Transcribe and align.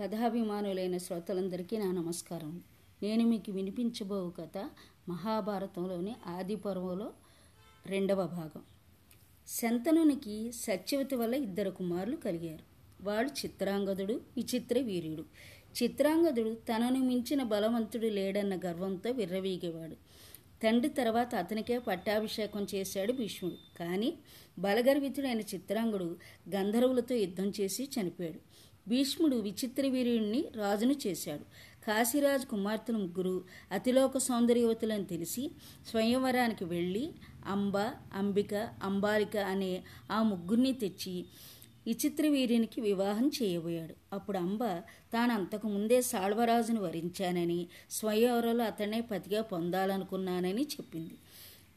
కథాభిమానులైన 0.00 0.98
శ్రోతలందరికీ 0.98 1.76
నా 1.76 1.92
నమస్కారం. 1.92 2.62
నేను 3.02 3.26
మీకు 3.26 3.52
వినిపించబో 3.52 4.32
కథ 4.40 4.70
మహాభారతంలోని 5.08 6.16
ఆది 6.26 6.56
పర్వంలో 6.56 7.12
రెండవ 7.86 8.26
భాగం. 8.26 8.62
శంతనునికి 9.48 10.52
సత్యవతి 10.52 11.14
వల్ల 11.14 11.34
ఇద్దరు 11.34 11.70
కుమారులు 11.70 12.16
కలిగారు. 12.16 12.62
వాడు 13.04 13.28
చిత్రాంగదుడు 13.28 14.12
విచిత్ర 14.12 14.78
వీర్యుడు. 14.78 15.24
చిత్రాంగదుడు 15.82 16.54
తనను 16.54 17.00
మించిన 17.00 17.42
బలవంతుడు 17.42 18.06
లేడన్న 18.06 18.56
గర్వంతో 18.56 19.10
విర్రవీగేవాడు. 19.10 19.94
తండ్రి 20.62 20.88
తర్వాత 20.88 21.34
అతనికే 21.34 21.78
పట్టాభిషేకం 21.78 22.66
చేశాడు 22.74 23.12
భీష్ముడు. 23.12 23.78
కానీ 23.78 24.14
బలగర్వితుడైన 24.58 25.40
చిత్రాంగుడు 25.40 26.16
గంధర్వులతో 26.54 27.14
యుద్ధం 27.14 27.52
చేసి 27.60 27.88
చనిపోయాడు. 28.00 28.49
భీష్ముడు 28.88 29.36
విచిత్ర 29.36 29.82
రాజును 30.56 30.94
చేశాడు. 31.06 31.44
కాశీరాజు 31.86 32.46
కుమార్తెలు 32.46 32.98
ముగ్గురు 32.98 33.44
అతిలోక 33.72 34.18
సౌందర్యవతులను 34.18 35.04
తెలిసి 35.04 35.50
స్వయంవరానికి 35.90 36.64
వెళ్ళి 36.64 37.12
అంబ 37.46 37.78
అంబిక 38.14 38.54
అంబాలిక 38.82 39.36
అనే 39.36 39.82
ఆ 40.10 40.22
ముగ్గురిని 40.22 40.72
తెచ్చి 40.72 41.24
విచిత్రవీరుయునికి 41.86 42.80
వివాహం 42.80 43.30
చేయబోయాడు. 43.42 43.94
అప్పుడు 44.12 44.38
అంబ 44.38 44.64
తాను 45.12 45.34
అంతకు 45.34 45.68
ముందే 45.68 46.02
సాళ్వరాజును 46.02 46.80
వరించానని 46.80 47.66
స్వయంవరంలో 47.90 48.64
అతనే 48.64 49.00
పతిగా 49.00 49.42
పొందాలనుకున్నానని 49.42 50.62
చెప్పింది. 50.62 51.14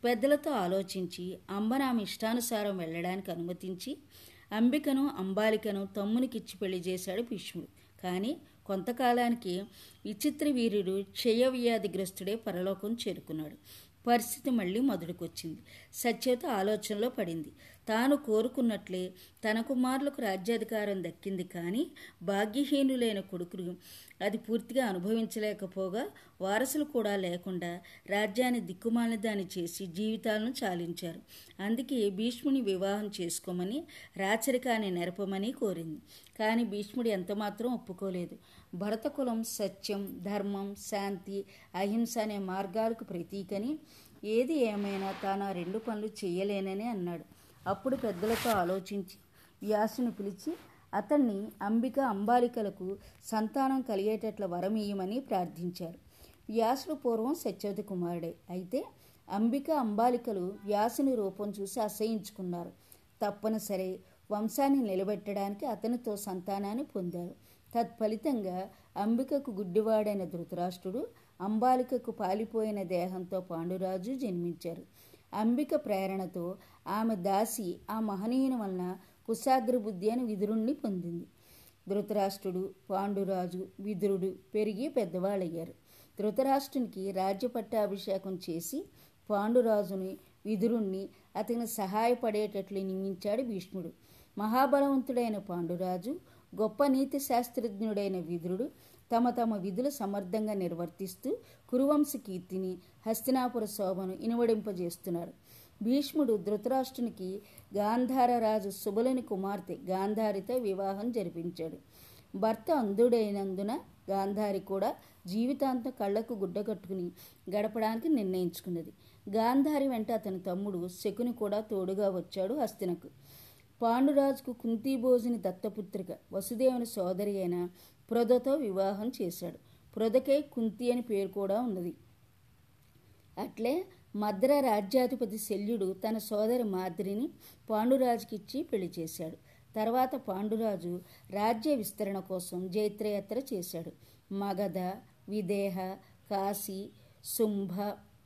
పెద్దలతో 0.04 0.52
ఆలోచించి 0.52 1.38
అంబ 1.50 1.74
ఆమె 1.74 2.04
ఇష్టానుసారం 2.04 2.78
వెళ్ళడానికి 2.78 3.32
అనుమతించి 3.32 3.98
అంబికను 4.54 5.04
అంబాలికను 5.18 5.82
తమ్మునికిచ్చి 5.98 6.56
పెళ్ళి 6.62 6.80
చేశాడు 6.80 7.22
భీష్ముడు. 7.22 7.68
కానీ 8.04 8.32
కొంతకాలానికి 8.66 9.54
విచిత్ర 10.06 10.48
వీరుడు 10.52 10.96
క్షయవ్యాధిగ్రస్తుడే 11.12 12.36
పరలోకం 12.36 12.92
చేరుకున్నాడు. 13.04 13.58
పరిస్థితి 14.08 14.50
మళ్ళీ 14.50 14.80
మొదటికొచ్చింది 14.80 15.62
సత్యత 15.94 16.46
ఆలోచనలో 16.60 17.10
పడింది. 17.10 17.52
తాను 17.88 18.16
కోరుకున్నట్లే 18.16 19.14
తన 19.44 19.62
కుమారులకు 19.62 20.22
రాజ్యాధికారం 20.22 21.04
దక్కింది 21.04 21.44
కానీ 21.44 21.84
భాగ్యహీనులైన 22.24 23.20
కొడుకులు 23.20 23.74
అది 24.22 24.38
పూర్తిగా 24.38 24.86
అనుభవించలేకపోగా 24.86 26.04
వారసులు 26.42 26.84
కూడా 26.84 27.16
లేకుండా 27.16 27.72
రాజ్యాన్ని 28.10 28.60
దిక్కుమాలిన 28.60 29.20
దాన్ని 29.20 29.46
చేసి 29.58 29.88
జీవితాలను 29.88 30.54
చాలించారు. 30.64 31.22
అందుకే 31.62 32.10
భీష్ముని 32.10 32.62
వివాహం 32.62 33.12
చేసుకోమని 33.22 33.84
రాచరికాన్ని 34.18 34.92
నెరపమని 34.92 35.52
కోరింది. 35.52 36.00
కానీ 36.40 36.64
భీష్ముడు 36.64 37.08
ఎంతమాత్రం 37.08 37.74
ఒప్పుకోలేదు. 37.74 38.38
భరతకులం 38.76 39.44
సత్యం 39.44 40.20
ధర్మం 40.24 40.76
శాంతి 40.90 41.46
అహింస 41.76 42.18
అనే 42.18 42.38
మార్గాలకు 42.38 43.04
ప్రతీకని 43.04 43.72
ఏది 44.24 44.56
ఏమైనా 44.64 45.14
తాను 45.24 45.44
ఆ 45.46 45.52
రెండు 45.52 45.78
పనులు 45.78 46.10
చేయలేనని 46.26 46.88
అన్నాడు. 46.88 47.26
అప్పుడు 47.68 47.96
పెద్దలతో 47.96 48.52
ఆలోచించి 48.52 49.18
వ్యాసుని 49.64 50.12
పిలిచి 50.12 50.54
అతన్ని 50.94 51.52
అంబిక 51.62 52.00
అంబాలికలకు 52.00 52.98
సంతానం 53.26 53.82
కలిగేటట్ల 53.82 54.46
వరం 54.46 54.76
ఇయ్యమని 54.76 55.20
ప్రార్థించారు. 55.20 56.00
వ్యాసుడు 56.50 56.94
పూర్వం 56.94 57.34
సత్యవతి 57.34 57.82
కుమారుడే. 57.82 58.36
అయితే 58.50 58.84
అంబిక 59.30 59.72
అంబాలికలు 59.72 60.54
వ్యాసుని 60.66 61.16
రూపం 61.16 61.54
చూసి 61.62 61.80
అసహించుకున్నారు. 61.80 62.72
తప్పనిసరి 63.22 64.00
వంశాన్ని 64.32 64.82
నిలబెట్టడానికి 64.84 65.66
అతనితో 65.66 66.18
సంతానాన్ని 66.18 66.84
పొందారు. 66.84 67.36
తత్ఫలితంగా 67.76 68.70
అంబికకు 68.98 69.52
గుడ్డివాడైన 69.52 70.24
ధృతరాష్ట్రుడు 70.24 71.08
అంబాలికకు 71.42 72.12
పాలిపోయిన 72.12 72.84
దేహంతో 72.84 73.42
పాండురాజు 73.42 74.12
జన్మించారు. 74.12 74.84
అంబిక 75.34 75.76
ప్రేరణతో 75.76 76.58
ఆమె 76.88 77.16
దాసి 77.16 77.80
ఆ 77.90 78.00
మహనీయుని 78.00 78.56
వలన 78.56 78.98
కుశాగ్ర 79.28 79.78
బుద్ధి 79.78 80.10
అని 80.10 80.24
విదురుణ్ణి 80.24 80.74
పొందింది. 80.74 81.28
ధృతరాష్ట్రుడు 81.90 82.74
పాండురాజు 82.90 83.68
విదురుడు 83.80 84.36
పెరిగి 84.56 84.88
పెద్దవాళ్ళయ్యారు. 84.88 85.74
ధృతరాష్ట్రునికి 86.20 87.12
రాజ్యపట్టాభిషేకం 87.12 88.40
చేసి 88.50 88.86
పాండురాజుని 89.30 90.18
విదురుణ్ణి 90.46 91.10
అతని 91.36 91.68
సహాయపడేటట్లు 91.68 92.80
నియమించాడు 92.80 93.42
భీష్ముడు. 93.42 93.92
మహాబలవంతుడైన 94.38 95.38
పాండురాజు 95.38 96.20
గొప్ప 96.62 96.86
నీతి 96.88 97.20
శాస్త్రజ్ఞుడైన 97.20 98.18
విదురుడు 98.20 98.72
తమ 99.14 99.30
తమ 99.30 99.56
విధులు 99.56 99.90
సమర్థంగా 99.90 100.54
నిర్వర్తిస్తూ 100.54 101.38
కురువంశ 101.70 102.14
కీర్తిని 102.16 102.78
హస్తినాపుర 103.08 103.66
శోభను 103.66 104.14
ఇనువడింపజేస్తున్నారు. 104.14 105.34
భీష్ముడు 105.84 106.38
ధృతరాష్ట్రునికి 106.38 107.42
గాంధారరాజు 107.76 108.70
సుబలని 108.70 109.22
కుమార్తె 109.22 109.78
గాంధారితో 109.90 110.56
వివాహం 110.56 111.12
జరిపించాడు. 111.12 111.78
భర్త 112.38 112.72
అంధుడైనందున 112.72 113.80
గాంధారి 114.10 114.60
కూడా 114.60 114.96
జీవితాంతం 115.28 115.92
కళ్ళకు 116.00 116.34
గుడ్డ 116.34 116.60
కట్టుకుని 116.68 117.12
గడపడానికి 117.50 118.10
నిర్ణయించుకున్నది. 118.10 118.94
గాంధారి 119.30 119.88
వెంట 119.88 120.12
అతని 120.12 120.40
తమ్ముడు 120.40 120.88
శకుని 120.88 121.34
కూడా 121.34 121.60
తోడుగా 121.60 122.10
వచ్చాడు 122.10 122.54
హస్తినకు. 122.54 123.10
పాండురాజుకు 123.82 124.52
కుంతీభోజుని 124.54 125.38
దత్తపుత్రిక 125.38 126.08
వసుదేవుని 126.34 126.86
సోదరి 126.86 127.38
అయిన 127.38 127.68
ప్రొదతో 128.12 128.56
వివాహం 128.56 129.12
చేశాడు. 129.22 129.60
ప్రొదకే 129.96 130.42
కుంతి 130.42 130.92
అని 130.92 131.02
పేరు 131.02 131.28
కూడా 131.28 131.62
ఉన్నది. 131.62 131.94
అట్లే 133.38 133.86
మద్ర 134.16 134.60
రాజ్యాధిపతి 134.60 135.38
శల్యుడు 135.38 135.96
తన 136.08 136.18
సోదరి 136.18 136.64
మాద్రిని 136.64 137.30
పాండురాజుకిచ్చి 137.70 138.64
పెళ్ళి 138.64 138.92
చేశాడు. 139.00 139.38
తర్వాత 139.76 140.16
పాండురాజు 140.16 141.02
రాజ్య 141.30 141.76
విస్తరణ 141.76 142.20
కోసం 142.20 142.72
జైత్రయాత్ర 142.72 143.42
చేశాడు. 143.54 143.92
మగధ 144.34 144.78
విదేహ 145.30 145.78
కాశీ 146.32 146.90
శుంభ 147.26 147.74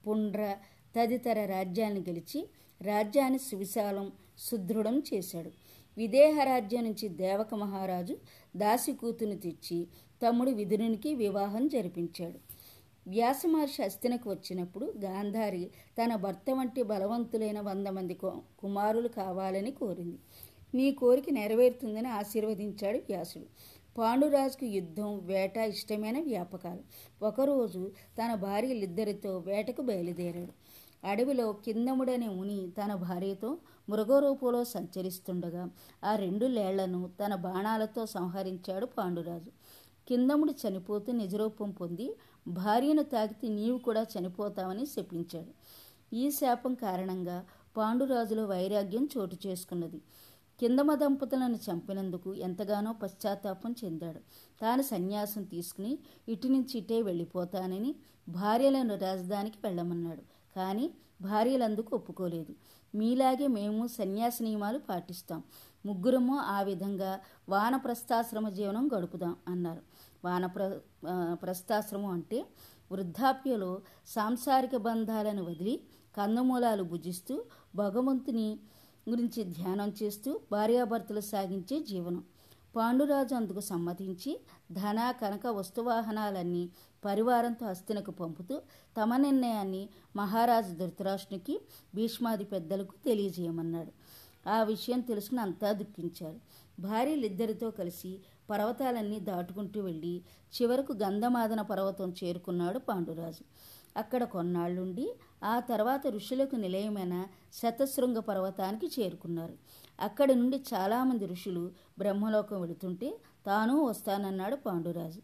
పుండ్ర 0.08 0.58
తదితర 0.96 1.46
రాజ్యాన్ని 1.46 2.00
గెలిచి 2.00 2.50
రాజ్యాన్ని 2.82 3.40
సువిశాలం 3.40 4.12
సుదృఢం 4.38 5.04
చేశాడు. 5.14 5.52
విదేహరాజ్యం 5.98 6.84
నుంచి 6.84 7.08
దేవక 7.10 7.56
మహారాజు 7.56 8.18
దాసి 8.56 8.94
కూతును 8.94 9.38
తెచ్చి 9.38 9.88
తమ్ముడు 10.28 10.52
విదురునికి 10.52 11.16
వివాహం 11.16 11.68
జరిపించాడు. 11.68 12.40
వ్యాసమహర్షి 13.10 13.84
హస్తినకు 13.84 14.30
వచ్చినప్పుడు 14.30 14.94
గాంధారి 14.98 15.72
తన 16.04 16.16
భర్త 16.16 16.52
వంటి 16.52 16.84
బలవంతులైన 16.84 17.60
వంద 17.60 17.88
మంది 17.88 18.14
కుమారులు 18.60 19.08
కావాలని 19.08 19.72
కోరింది. 19.72 20.20
నీ 20.76 20.92
కోరిక 20.92 21.30
నెరవేరుతుందని 21.30 22.08
ఆశీర్వదించాడు 22.08 22.98
వ్యాసుడు. 22.98 23.46
పాండురాజుకు 23.98 24.66
యుద్ధం 24.66 25.20
వేట 25.26 25.58
ఇష్టమైన 25.58 26.20
వ్యాపకాలు. 26.22 26.80
ఒకరోజు 27.26 27.92
తన 28.18 28.34
భార్యలిద్దరితో 28.34 29.38
వేటకు 29.38 29.82
బయలుదేరాడు. 29.82 30.54
అడవిలో 31.08 31.54
కిందముడనే 31.54 32.28
ముని 32.28 32.72
తన 32.82 32.94
భార్యతో 32.94 33.58
మృగరూపంలో 33.90 34.64
సంచరిస్తుండగా 34.64 35.70
ఆ 36.04 36.16
రెండు 36.16 36.46
లేళ్ళను 36.46 37.10
తన 37.26 37.36
బాణాలతో 37.36 38.06
సంహరించాడు 38.06 38.86
పాండురాజు. 38.86 39.52
కిందముడు 40.08 40.54
చనిపోతూ 40.64 41.12
నిజరూపం 41.12 41.72
పొంది 41.72 42.16
భార్యను 42.48 43.04
తాకితే 43.04 43.48
నీవు 43.48 43.78
కూడా 43.78 44.06
చనిపోతావని 44.14 44.86
శపించాడు. 44.86 45.52
ఈ 46.16 46.32
శాపం 46.32 46.74
కారణంగా 46.74 47.46
పాండురాజులో 47.78 48.46
వైరాగ్యం 48.46 49.10
చోటు 49.18 49.38
చేసుకున్నది. 49.48 50.02
కిందమ 50.60 50.96
దంపతులను 50.96 51.56
చంపినందుకు 51.56 52.34
ఎంతగానో 52.34 52.94
పశ్చాత్తాపం 52.94 53.76
చెందాడు. 53.86 54.20
తాను 54.62 54.82
సన్యాసం 54.82 55.44
తీసుకుని 55.44 55.98
ఇటు 56.30 56.48
నుంచి 56.48 56.78
ఇటే 56.78 57.02
వెళ్ళిపోతానని 57.02 57.96
భార్యలను 58.30 58.96
రాజధానికి 58.96 59.58
వెళ్ళమన్నాడు. 59.64 60.22
కానీ 60.56 60.92
భార్యలందుకు 61.22 61.96
ఒప్పుకోలేదు. 61.96 62.54
మీలాగే 62.96 63.48
మేము 63.48 63.88
సన్యాస 63.88 64.42
నియమాలు 64.42 64.80
పాటిస్తాం. 64.80 65.44
ముగ్గురము 65.86 66.38
ఆ 66.38 66.62
విధంగా 66.62 67.20
వానప్రస్థాశ్రమ 67.50 68.50
జీవనం 68.50 68.90
గడుపుదాం 68.96 69.36
అన్నారు. 69.48 69.82
వానప్ర 70.26 70.80
ప్రస్థాశ్రమం 71.34 72.10
అంటే 72.10 72.46
వృద్ధాప్యలో 72.92 73.82
సాంసారిక 74.08 74.76
బంధాలను 74.76 75.44
వదిలి 75.44 75.84
కందమూలాలు 76.18 76.84
భుజిస్తూ 76.84 77.46
భగవంతుని 77.76 78.60
గురించి 79.10 79.44
ధ్యానం 79.44 79.94
చేస్తూ 80.04 80.40
భార్యాభర్తలు 80.52 81.20
సాగించే 81.20 81.80
జీవనం. 81.80 82.24
పాండురాజు 82.78 83.36
అందుకు 83.36 83.60
సమ్మతించి 83.60 84.32
ధన 84.72 85.00
కనక 85.22 85.48
వస్తువాహనాలన్నీ 85.48 86.64
పరివారంతో 87.06 87.66
హస్తినకు 87.66 88.12
పంపుతూ 88.12 88.62
తమ 88.98 89.18
నిర్ణయాన్ని 89.18 89.84
మహారాజు 90.16 90.74
ధృతరాష్ట్రునికి 90.74 91.56
భీష్మాది 91.96 92.46
పెద్దలకు 92.54 92.94
తెలియజేయమన్నాడు. 93.06 93.92
ఆ 94.50 94.64
విషయం 94.64 95.00
తెలుసుకుని 95.00 95.42
అంతా 95.42 95.72
దుఃఖించారు. 95.72 96.40
భార్యలిద్దరితో 96.82 97.72
కలిసి 97.72 98.12
పర్వతాలన్నీ 98.50 99.20
దాటుకుంటూ 99.20 99.82
వెళ్ళి 99.82 100.22
చివరకు 100.56 100.94
గంధమాదన 100.94 101.62
పర్వతం 101.62 102.14
చేరుకున్నాడు 102.24 102.80
పాండురాజు. 102.80 103.44
అక్కడ 103.98 104.24
కొన్నాళ్ళుండి 104.24 105.16
ఆ 105.44 105.60
తర్వాత 105.60 106.08
ఋషులకు 106.08 106.56
నిలయమైన 106.56 107.26
శతశృంగ 107.54 108.20
పర్వతానికి 108.20 109.02
చేరుకున్నారు. 109.02 109.54
అక్కడి 110.00 110.36
నుండి 110.36 110.64
చాలామంది 110.74 111.26
ఋషులు 111.26 111.72
బ్రహ్మలోకం 112.00 112.62
వెళుతుంటే 112.62 113.18
తాను 113.46 113.86
వస్తానన్నాడు 113.86 114.56
పాండురాజు. 114.56 115.22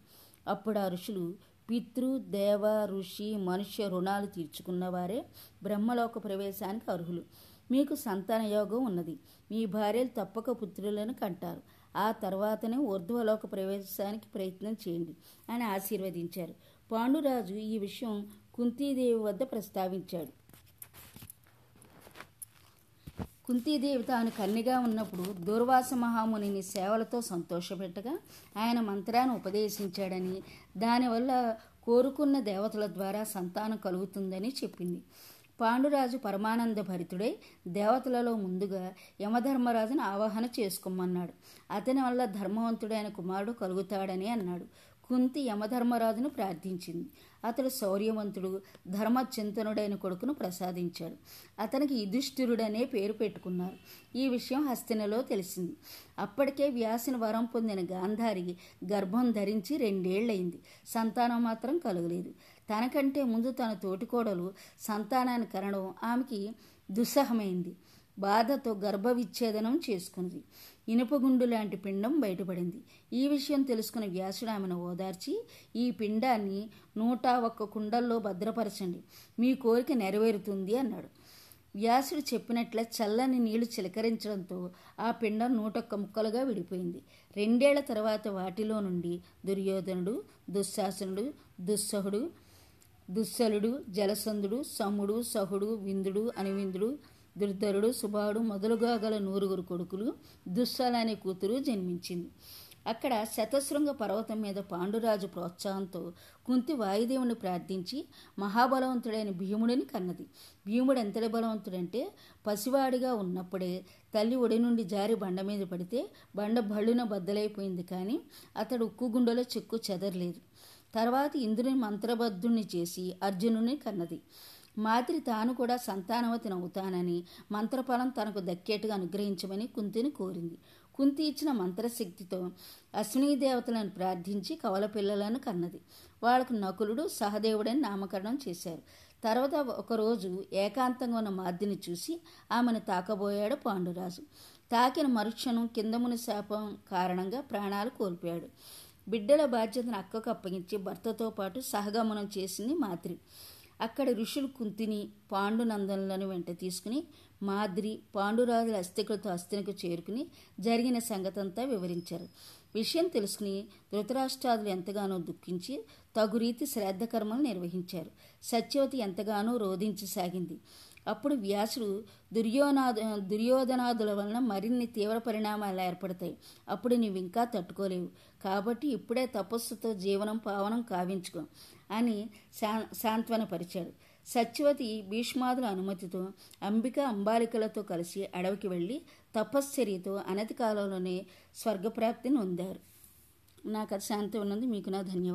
అప్పుడు 0.47 0.79
ఆ 0.79 0.87
ఋషులు 0.87 1.35
పితృ 1.69 2.17
దేవ 2.17 2.85
ఋషి 2.85 3.37
మనుష్య 3.37 3.89
రుణాలు 3.89 4.25
తీర్చుకున్నవారే 4.25 5.25
బ్రహ్మలోక 5.63 6.23
ప్రవేశానికి 6.23 6.91
అర్హులు. 6.91 7.23
మీకు 7.71 7.95
సంతాన 7.95 8.41
యోగం 8.41 8.85
ఉన్నది. 8.85 9.19
మీ 9.51 9.65
భార్యలు 9.65 10.09
తప్పక 10.19 10.51
పుత్రులను 10.51 11.13
కంటారు. 11.13 11.61
ఆ 11.95 12.11
తర్వాతనే 12.11 12.77
ఊర్ధ్వలోక 12.77 13.45
ప్రవేశానికి 13.45 14.27
ప్రయత్నం 14.35 14.75
చేయండి 14.87 15.15
అని 15.49 15.63
ఆశీర్వదించారు. 15.63 16.55
పాండురాజు 16.91 17.53
ఈ 17.53 17.79
విషయం 17.79 18.27
కుంతీదేవి 18.55 19.19
వద్ద 19.19 19.43
ప్రస్తావించాడు. 19.43 20.43
కుంతీదేవి 23.45 24.03
తాను 24.03 24.31
కన్నిగా 24.31 24.79
ఉన్నప్పుడు 24.79 25.23
దుర్వాస 25.23 25.93
మహామునిని 25.93 26.61
సేవలతో 26.61 27.21
సంతోషపెట్టగా 27.21 28.19
ఆయన 28.57 28.79
మంత్రాన్ని 28.79 29.35
ఉపదేశించాడని 29.35 30.43
దానివల్ల 30.77 31.57
కోరుకున్న 31.83 32.39
దేవతల 32.39 32.85
ద్వారా 32.85 33.23
సంతానం 33.23 33.77
కలుగుతుందని 33.77 34.53
చెప్పింది. 34.63 35.01
పాండురాజు 35.63 36.17
పరమానంద 36.17 36.77
భరితుడై 36.77 37.35
దేవతలలో 37.67 38.33
ముందుగా 38.35 38.93
యమధర్మరాజును 39.21 40.01
ఆవాహన 40.01 40.45
చేసుకోమన్నాడు. 40.59 41.33
అతని 41.73 42.01
వల్ల 42.01 42.25
ధర్మవంతుడైన 42.25 43.07
కుమారుడు 43.07 43.51
కలుగుతాడని 43.51 44.29
అన్నాడు. 44.29 44.65
కుంతి 45.07 45.41
యమధర్మరాజును 45.41 46.29
ప్రార్థించింది. 46.29 47.09
అతడు 47.45 47.69
శౌర్యవంతుడు 47.69 48.61
ధర్మచింతనుడైన 48.87 49.95
కొడుకును 49.95 50.33
ప్రసాదించాడు. 50.33 51.15
అతనికి 51.61 51.95
యుధిష్ఠిరుడనే 51.95 52.83
పేరు 52.83 53.13
పెట్టుకున్నారు. 53.13 53.77
ఈ 54.17 54.29
విషయం 54.29 54.67
హస్తినలో 54.67 55.21
తెలిసింది. 55.21 55.73
అప్పటికే 56.19 56.69
వ్యాసిన 56.69 57.15
వరం 57.17 57.45
పొందిన 57.45 57.85
గాంధారి 57.91 58.57
గర్భం 58.91 59.31
ధరించి 59.31 59.77
రెండేళ్ళయింది. 59.77 60.59
సంతానం 60.87 61.43
మాత్రం 61.43 61.77
కలగలేదు. 61.77 62.31
తనకంటే 62.69 63.23
ముందు 63.23 63.51
తన 63.51 63.73
తోటికోడలు 63.73 64.53
సంతానాన్ని 64.81 65.47
కనడం 65.47 65.93
ఆమెకి 66.03 66.51
దుస్సహమైంది. 66.91 67.75
బాధతో 68.19 68.71
గర్భవిచ్ఛేదనం 68.71 69.81
చేసుకుంది 69.89 70.43
ఇనుపగుండు 70.89 71.45
లాంటి 71.45 71.77
పిండం 71.77 72.19
బయటపడింది. 72.19 72.83
ఈ 73.13 73.27
విషయం 73.27 73.61
తెలుసుకున్న 73.61 74.07
వ్యాసుడు 74.07 74.51
ఆమెను 74.51 74.75
ఓదార్చి 74.75 75.45
ఈ 75.75 75.91
పిండాన్ని 75.91 76.69
నూట 76.97 77.27
ఒక్క 77.27 77.63
కుండల్లో 77.63 78.19
భద్రపరచండి. 78.19 79.01
మీ 79.39 79.55
కోరిక 79.55 79.91
నెరవేరుతుంది 79.91 80.77
అన్నాడు. 80.77 81.09
వ్యాసుడు 81.75 82.33
చెప్పినట్లే 82.33 82.83
చల్లని 82.97 83.39
నీళ్ళు 83.39 83.65
చిలకరించడంతో 83.65 84.71
ఆ 84.99 85.11
పిండం 85.11 85.57
నూటొక్క 85.57 85.95
ముక్కలుగా 85.95 86.43
విడిపోయింది. 86.43 87.01
రెండేళ్ళ 87.37 87.79
తర్వాత 87.79 88.27
వాటిలో 88.27 88.79
నుండి 88.79 89.21
దుర్యోధనుడు 89.45 90.23
దుశ్శాసనుడు 90.49 91.33
దుస్సహుడు 91.61 92.42
దుస్సలుడు 93.11 93.83
జలసంధుడు 93.89 94.63
సముడు 94.63 95.21
సహుడు 95.21 95.65
విందుడు 95.65 96.31
అనివిందుడు 96.37 96.97
దుర్ధరుడు 97.37 97.91
సుబావుడు 97.91 98.39
మొదలుగా 98.39 98.93
గల 98.93 99.17
నూరుగురు 99.17 99.61
కొడుకులు 99.61 100.13
దుస్సల 100.47 100.95
అనే 100.95 101.15
కూతురు 101.15 101.59
జన్మించింది. 101.59 102.29
అక్కడ 102.87 103.23
శతశృంగ 103.23 103.91
పర్వతం 103.91 104.41
మీద 104.41 104.55
పాండురాజు 104.55 105.27
ప్రోత్సాహంతో 105.27 106.13
కుంతి 106.45 106.73
వాయుదేవుని 106.73 107.33
ప్రార్థించి 107.33 108.05
మహాబలవంతుడైన 108.39 109.29
భీముడిని 109.29 109.81
కన్నది. 109.81 110.25
భీముడు 110.67 110.99
ఎంతటి 110.99 111.27
బలవంతుడంటే 111.27 112.11
పసివాడిగా 112.47 113.13
ఉన్నప్పుడే 113.13 113.85
తల్లి 114.13 114.35
ఒడి 114.35 114.59
నుండి 114.59 114.83
జారి 114.83 115.15
బండ 115.15 115.41
మీద 115.41 115.67
పడితే 115.67 116.09
బండ 116.35 116.59
బళ్ళున 116.59 117.03
బద్దలైపోయింది 117.03 117.83
కానీ 117.83 118.21
అతడు 118.57 118.85
ఉక్కు 118.85 119.05
గుండెలో 119.05 119.41
చెక్కు 119.41 119.79
చెదరలేదు. 119.91 120.52
తర్వాత 120.95 121.35
ఇంద్రుని 121.35 121.75
మంత్రబద్ధుణ్ణి 121.75 122.69
చేసి 122.75 123.15
అర్జునుని 123.23 123.75
కన్నది. 123.75 124.21
మాదిరి 124.77 125.19
తాను 125.19 125.53
కూడా 125.53 125.77
సంతానవతిని 125.77 126.55
అవుతానని 126.55 127.23
మంత్రఫలం 127.51 128.09
తనకు 128.09 128.39
దక్కేట్టుగా 128.39 128.93
అనుగ్రహించమని 128.93 129.67
కుంతిని 129.67 130.09
కోరింది. 130.09 130.57
కుంతి 130.95 131.23
ఇచ్చిన 131.23 131.51
మంత్రశక్తితో 131.51 132.51
అశ్వినీ 132.95 133.35
దేవతలను 133.35 133.89
ప్రార్థించి 133.89 134.55
కవల 134.55 134.85
పిల్లలను 134.85 135.39
కన్నది. 135.39 135.79
వాళ్ళకు 136.23 136.53
నకులుడు 136.53 137.07
సహదేవుడని 137.07 137.81
నామకరణం 137.81 138.39
చేశారు. 138.47 138.81
తర్వాత 139.23 139.55
ఒకరోజు 139.55 140.45
ఏకాంతంగా 140.53 141.17
ఉన్న 141.17 141.29
మాదిని 141.29 141.79
చూసి 141.89 142.19
ఆమెను 142.51 142.79
తాకబోయాడు 142.79 143.55
పాండురాజు. 143.55 144.21
తాకిన 144.71 145.07
మరుక్షణం 145.07 145.67
కిందముని 145.67 146.17
శాపం 146.17 146.77
కారణంగా 146.91 147.41
ప్రాణాలు 147.41 147.89
కోల్పోయాడు. 147.89 148.49
బిడ్డల 149.07 149.45
బాధ్యతను 149.45 149.97
అక్కకు 149.97 150.29
అప్పగించి 150.29 150.77
భర్తతో 150.77 151.29
పాటు 151.29 151.59
సహగమనం 151.59 152.29
చేసింది 152.37 152.73
మాద్రి. 152.73 153.17
అక్కడ 153.81 154.09
ఋషులు 154.09 154.47
కుంతిని 154.47 155.09
పాండునందనులను 155.31 156.27
వెంట 156.27 156.59
తీసుకుని 156.59 157.03
మాద్రి 157.43 157.99
పాండురాజుల 158.15 158.75
అస్థికులతో 158.75 159.29
అస్థినకు 159.29 159.71
చేరుకుని 159.71 160.27
జరిగిన 160.59 160.99
సంగతంతా 160.99 161.63
వివరించారు. 161.63 162.27
విషయం 162.75 163.07
తెలుసుకుని 163.07 163.65
ధృతరాష్ట్రాదులు 163.93 164.69
ఎంతగానో 164.69 165.17
దుఃఖించి 165.17 165.85
తగు 166.15 166.37
రీతి 166.37 166.65
శ్రాద్ధకర్మలు 166.65 167.41
నిర్వహించారు. 167.41 168.11
సత్యవతి 168.43 168.97
ఎంతగానో 168.97 169.57
రోధించసాగింది. 169.57 170.57
అప్పుడు 171.07 171.35
వ్యాసుడు 171.35 172.03
దుర్యోనాద 172.33 172.93
దుర్యోధనాదుల 173.17 174.13
వలన 174.13 174.39
మరిన్ని 174.39 174.85
తీవ్ర 174.85 175.17
పరిణామాలు 175.17 175.81
ఏర్పడతాయి. 175.81 176.37
అప్పుడు 176.69 176.95
నీవు 176.95 177.15
ఇంకా 177.15 177.43
తట్టుకోలేవు. 177.43 178.07
కాబట్టి 178.43 178.87
ఇప్పుడే 178.87 179.25
తపస్సుతో 179.25 179.93
జీవనం 179.93 180.37
పావనం 180.37 180.81
కావించుకో 180.81 181.43
అని 181.91 182.29
శా 182.53 182.83
సాంత్వనపరిచాడు. 182.93 183.91
సత్యవతి 184.27 185.01
భీష్మాదుల 185.01 185.65
అనుమతితో 185.65 186.27
అంబిక 186.63 186.99
అంబాలికలతో 186.99 187.81
కలిసి 187.81 188.29
అడవికి 188.35 188.67
వెళ్ళి 188.67 189.01
తపశ్చర్యతో 189.35 190.21
అనతి 190.27 190.53
కాలంలోనే 190.53 191.25
స్వర్గప్రాప్తిని 191.55 192.37
పొందారు 192.37 192.79
నాకు 193.67 193.89
కథ 193.89 193.99
శాంతి 193.99 194.37
ఉన్నది 194.37 194.65
మీకు 194.65 194.89
నా 194.89 195.01
ధన్యవాదాలు. 195.01 195.31